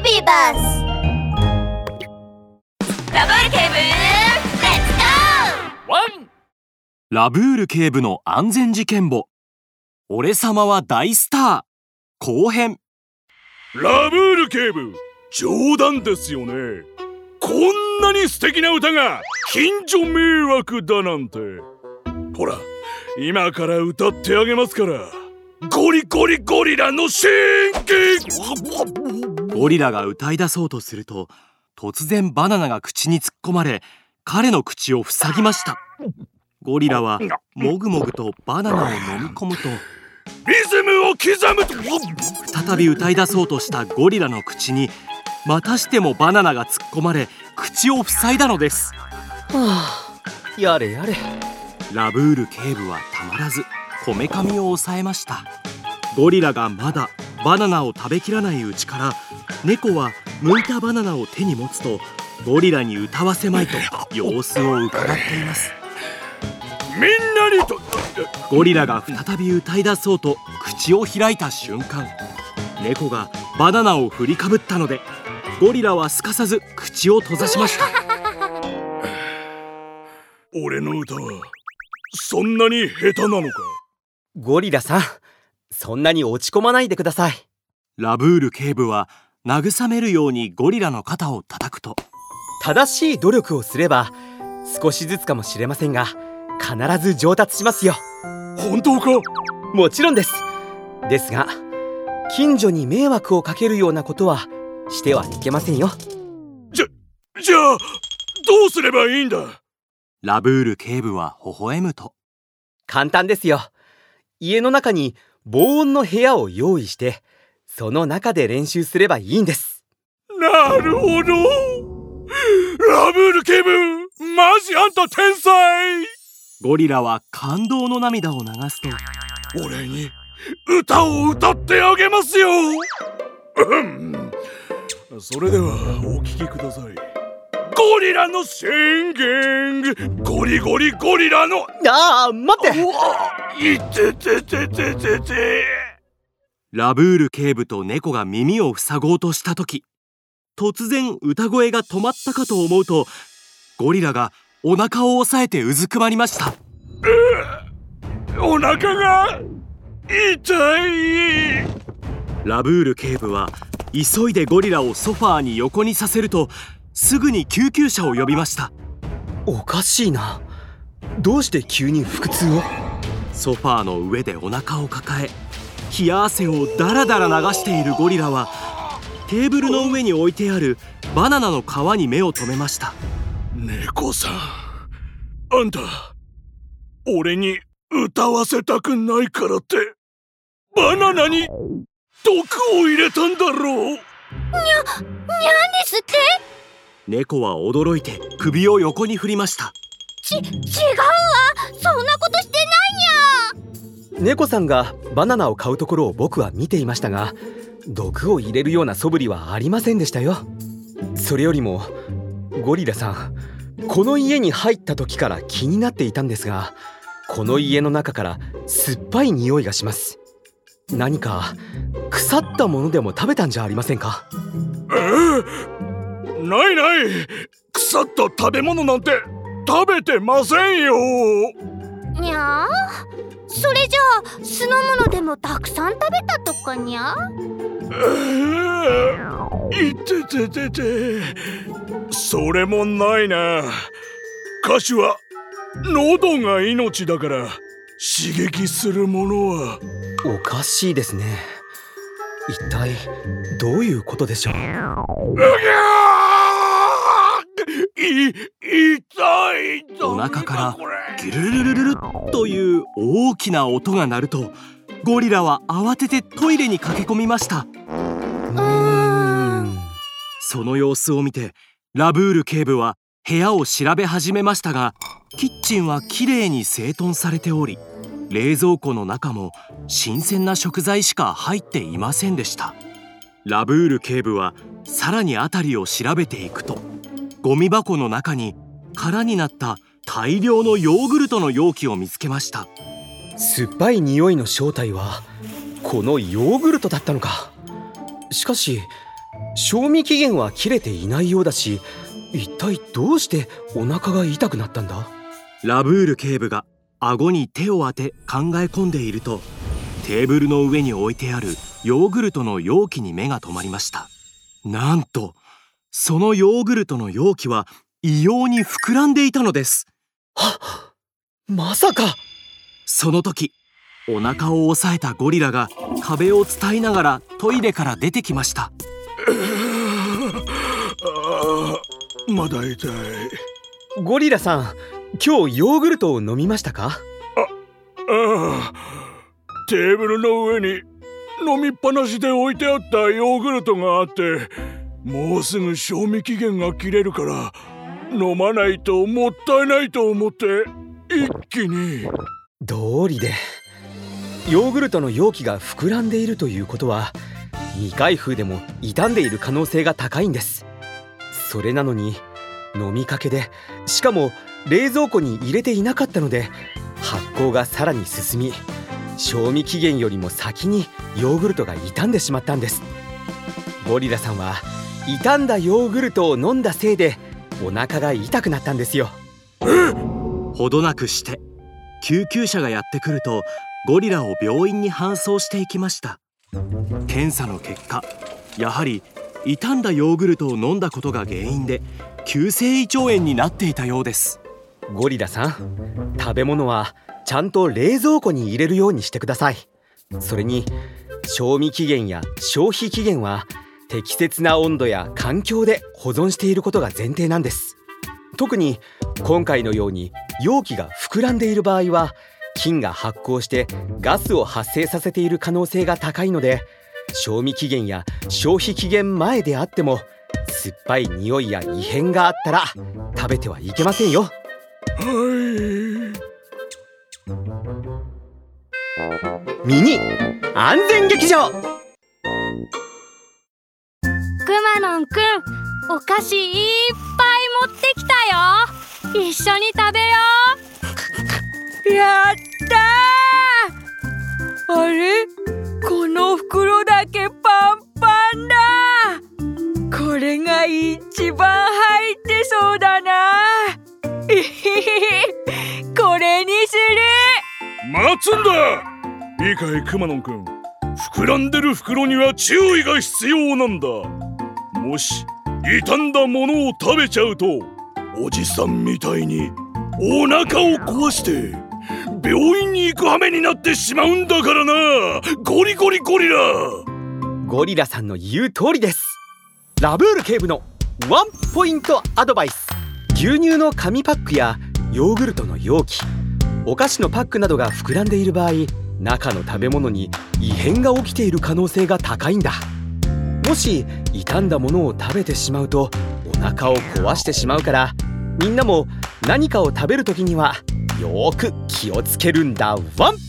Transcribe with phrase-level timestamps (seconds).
[0.00, 0.84] ビバス
[3.12, 6.30] ラブール警部レッツゴーワン
[7.10, 9.28] ラブール警部の安全事件簿。
[10.08, 12.24] 俺様は大スター。
[12.24, 12.78] 後編。
[13.74, 14.94] ラブール警部
[15.32, 16.84] 冗談ですよね。
[17.40, 19.22] こんなに素敵な歌が
[19.52, 21.38] 近所迷惑だなんて。
[22.36, 22.54] ほら
[23.18, 25.00] 今から歌ってあげますから。
[25.70, 28.18] ゴリゴリゴリラの神経
[29.58, 31.28] ゴリラが歌い出そうとすると
[31.76, 33.82] 突然バナナが口に突っ込まれ
[34.22, 35.76] 彼の口を塞ぎました。
[36.62, 37.18] ゴリラは
[37.56, 39.68] もぐもぐとバナナを飲み込むと
[40.46, 41.74] リズムを刻むと。
[42.46, 44.90] 再び歌い出そうとしたゴリラの口に
[45.44, 48.92] またしてもバナナが突っ込まれ口を塞いだのです。
[48.94, 50.14] は
[50.56, 51.16] あやれやれ。
[51.92, 53.64] ラブール警部はたまらず
[54.04, 55.42] こめかみを抑えました。
[56.16, 57.08] ゴリラがまだ
[57.44, 59.12] バナナを食べきらないうちから
[59.64, 60.12] 猫は
[60.42, 61.98] 剥いたバナナを手に持つと
[62.46, 63.72] ゴリラに歌わせまいと
[64.14, 65.72] 様子を伺っています。
[66.94, 67.78] みんなにと
[68.50, 72.06] ゴリラが再び歌い出そうと口を開いた瞬間
[72.82, 75.00] 猫がバナナを振りかぶったので
[75.60, 77.86] ゴリラはすかさず口を閉ざしました。
[80.54, 81.20] 俺の歌は
[82.14, 83.62] そんなに下手なのか？
[84.36, 85.02] ゴリラさん
[85.70, 87.32] そんなに落ち込まないでください。
[87.96, 89.08] ラブール警部は
[89.46, 91.96] 慰めるようにゴリラの肩を叩くと。
[92.62, 94.10] 正しい努力をすれば
[94.82, 96.06] 少しずつかもしれませんが
[96.60, 97.94] 必ず上達しますよ。
[98.58, 99.10] 本当か？
[99.74, 100.34] もちろんです。
[101.08, 101.46] ですが
[102.34, 104.48] 近所に迷惑をかけるようなことは
[104.90, 105.90] してはいけませんよ。
[106.72, 106.86] じゃ
[107.40, 107.78] じゃあ
[108.46, 109.62] どうすればいいんだ？
[110.22, 112.12] ラブール警部は微笑むと。
[112.86, 113.60] 簡単ですよ。
[114.40, 115.14] 家の中に
[115.46, 117.22] 防音の部屋を用意して
[117.78, 119.84] その中で練習すればいいんです。
[120.40, 121.32] なるほど。
[122.88, 123.70] ラブール警部
[124.34, 126.04] マジあんた天才。
[126.60, 128.88] ゴリラは感動の涙を流すと
[129.64, 130.10] 俺に
[130.80, 132.48] 歌を歌ってあげますよ。
[132.50, 134.32] うん。
[135.20, 136.84] それではお聴きください。
[137.76, 140.16] ゴリラの宣言。
[140.24, 141.58] ゴリゴリゴリラの。
[141.88, 142.82] ああ待って。
[142.82, 142.92] うわ。
[143.56, 145.77] いてててててて
[146.70, 149.84] ラブール警部と猫が耳を塞ごうとした時
[150.54, 153.06] 突然歌声が止まったかと思うと
[153.78, 156.52] ゴリラがお腹を押さえてうずくまりました。
[158.38, 159.40] お腹が
[160.42, 161.66] 痛い。
[162.44, 163.48] ラブール警部は
[163.94, 166.48] 急いでゴリラをソファーに横にさせると
[166.92, 168.72] すぐに救急車を呼びました。
[169.46, 170.42] おかしいな。
[171.20, 172.62] どうして急に腹痛を？
[173.32, 175.30] ソファーの上でお腹を抱え
[175.96, 178.48] 冷や汗をダラダラ流しているゴリラは
[179.28, 180.78] テーブルの上に置いてある
[181.14, 181.64] バナナの皮
[181.98, 182.94] に目を留めました。
[183.54, 184.32] 猫さん
[185.50, 185.80] あんた
[187.06, 187.58] 俺に
[187.90, 189.76] 歌わせたくないからって
[190.76, 191.56] バナナに毒
[192.74, 193.52] を入れたんだろう。
[193.54, 194.00] にゃ、にゃんで
[195.84, 196.14] すって？
[197.06, 199.72] 猫は驚いて首を横に振りました。
[200.22, 200.44] ち、違うわ。
[201.80, 202.37] そんなこと
[204.20, 207.34] 猫さんがバナナを買うところを僕は見ていましたが
[207.86, 210.36] 毒を入れるような素振りはありませんでしたよ。
[211.14, 211.82] それよりも
[212.62, 213.36] ゴリラさん
[213.86, 216.74] この家に入った時から気になっていたんですが
[217.28, 220.18] この家の中から酸っぱい匂いがします。
[220.90, 221.54] 何か
[222.10, 224.28] 腐ったものでも食べたんじゃありませんか？
[224.92, 224.96] え
[226.40, 227.06] えないない。
[227.72, 229.12] 腐った食べ物なんて
[229.66, 230.94] 食べてませんよ。
[232.16, 233.17] ゃにゃー
[233.48, 237.14] それじゃあ酢の物でもたくさん食べたとかにゃ？
[239.72, 240.82] ええいてててて。
[242.10, 243.62] それもないな。
[244.64, 245.18] 歌手は
[245.84, 247.48] 喉が命だから
[247.98, 249.78] 刺激するものは。
[250.24, 251.24] おかしいですね。
[252.48, 252.96] 一体
[253.58, 254.54] どういうことでしょう？
[254.54, 256.47] うぎゃー
[260.00, 260.76] お腹から
[261.20, 261.96] ギュルルルルルル
[262.30, 264.52] という大きな音が鳴ると
[265.04, 267.66] ゴリラは慌ててトイレに駆け込みました。
[267.66, 269.78] うーん。
[270.40, 271.54] その様子を見て
[271.94, 272.96] ラブール警部は
[273.28, 274.94] 部屋を調べ始めましたが
[275.36, 277.78] キッチンはきれいに整頓されており
[278.30, 279.52] 冷蔵庫の中も
[279.88, 282.74] 新鮮な食材しか入っていませんでした。
[283.44, 284.54] ラブール警部は
[284.84, 286.87] さらに辺りを調べていくと
[287.40, 288.56] ゴミ箱の中に
[288.96, 292.66] 空になった大量のヨーグルトの容器を見つけました。
[293.36, 295.22] 酸っぱい匂いの正体は
[295.84, 297.52] このヨーグルトだったのか。
[298.32, 298.80] しかし
[299.54, 301.80] 賞味期限は切れていないようだし
[302.32, 305.06] 一体どうしてお腹が痛くなったんだ？
[305.62, 306.64] ラブール警部が
[306.98, 309.40] 顎に手を当て考え込んでいると
[310.06, 311.48] テーブルの上に置いてある
[311.84, 314.08] ヨーグルトの容器に目が留まりました。
[314.64, 315.34] なんと
[315.90, 317.66] そのヨーグルトの容器は
[318.02, 319.86] 異様に膨らんでいたのです。
[320.34, 320.92] は
[321.46, 322.14] まさか。
[322.86, 323.52] その時
[324.08, 325.68] お腹を押さえたゴリラが
[326.02, 328.72] 壁を伝いながらトイレから出てきました。
[332.28, 332.90] まだ痛い。
[334.02, 334.74] ゴリラさん
[335.24, 336.86] 今日ヨーグルトを飲みましたか？
[336.86, 336.98] あ
[338.08, 338.72] あ。
[339.68, 340.82] テーブルの上に
[341.46, 344.48] 飲みっぱなしで置いてあったヨーグルトがあって
[345.08, 347.52] もうすぐ賞味期限が切れるから
[348.12, 350.64] 飲まないともったいないと思って
[351.08, 352.06] 一気に。
[352.60, 353.32] 道理で。
[354.50, 357.14] ヨーグルトの容器が膨らんでいるということは
[357.76, 360.66] 未開封でも傷んでいる可能性が高いんです。
[361.50, 362.14] それなのに
[362.74, 363.50] 飲みかけで
[363.86, 364.30] しかも
[364.68, 366.50] 冷蔵庫に入れていなかったので
[366.96, 368.52] 発酵がさらに進み
[369.16, 372.82] 賞味期限よりも先にヨーグルトが傷んでしまったんです。
[373.88, 374.56] ゴリラさんは
[375.08, 377.16] 傷んだヨーグルトを飲んだせいで
[377.64, 379.08] お腹が痛くなったんですよ。
[380.54, 381.40] ほどなくして
[382.02, 383.42] 救急車がやってくると
[383.86, 386.20] ゴリラを病院に搬送していきました。
[387.06, 388.04] 検査の結果
[388.58, 389.02] やはり
[389.46, 391.80] 傷んだヨーグルトを飲んだことが原因で
[392.26, 394.40] 急性胃腸炎になっていたようです。
[394.92, 396.94] ゴリラさん食べ物は
[397.24, 399.56] ちゃんと冷蔵庫に入れるようにしてください。
[400.20, 400.66] それに
[401.24, 403.46] 賞味期限や消費期限は
[403.88, 407.76] 適切な温度や環境で保存していることが前提なんです。
[408.36, 408.78] 特に
[409.24, 410.12] 今回のように
[410.42, 412.14] 容器が膨らんでいる場合は
[412.54, 413.66] 菌が発酵して
[414.00, 416.60] ガスを発生させている可能性が高いので
[417.14, 419.98] 賞味期限や消費期限前であっても
[420.48, 422.64] 酸っぱい匂いや異変があったら
[423.16, 424.22] 食べてはいけませんよ。
[424.22, 424.32] はい
[429.64, 429.98] ミニ
[430.54, 431.77] 安全劇場
[434.98, 435.22] んくん
[435.90, 436.54] お菓子いっ
[437.16, 439.28] ぱい持ってきたよ。
[439.28, 442.34] 一緒に食べよやっ
[442.68, 444.80] たー。
[444.80, 445.26] あれ？
[445.88, 448.56] この袋だけパンパンだ。
[449.96, 453.12] これが一番入ってそうだな。
[455.96, 456.98] これにする。
[457.92, 458.82] 待つんだ。
[459.48, 460.44] いいかいくまのんくん。
[461.14, 463.86] 膨らんでる袋には注意が必要なんだ
[464.88, 465.26] もし
[465.84, 467.46] 傷んだものを食べちゃうと
[468.18, 469.50] おじさんみたいに
[470.00, 471.54] お腹を壊して
[472.24, 475.20] 病院に行く羽目になってしまうんだからな。
[475.44, 476.38] ゴリゴリゴリラ。
[477.46, 479.02] ゴリラさんの言う通りです。
[479.82, 480.62] ラブール警部の
[481.08, 482.66] ワンポイントアドバイス。
[483.14, 484.58] 牛乳の紙パックや
[484.90, 486.00] ヨーグルトの容器。
[486.64, 488.52] お菓子のパックなどが膨らんでいる場合
[489.00, 492.52] 中の食べ物に異変が起きている可能性が高いんだ。
[493.48, 495.90] もし傷んだものを食べてしまうと
[496.26, 497.94] お腹を壊してしまうから
[498.38, 498.86] みんなも
[499.26, 500.56] 何かを食べる時には
[501.00, 503.27] よく気をつけるんだワン。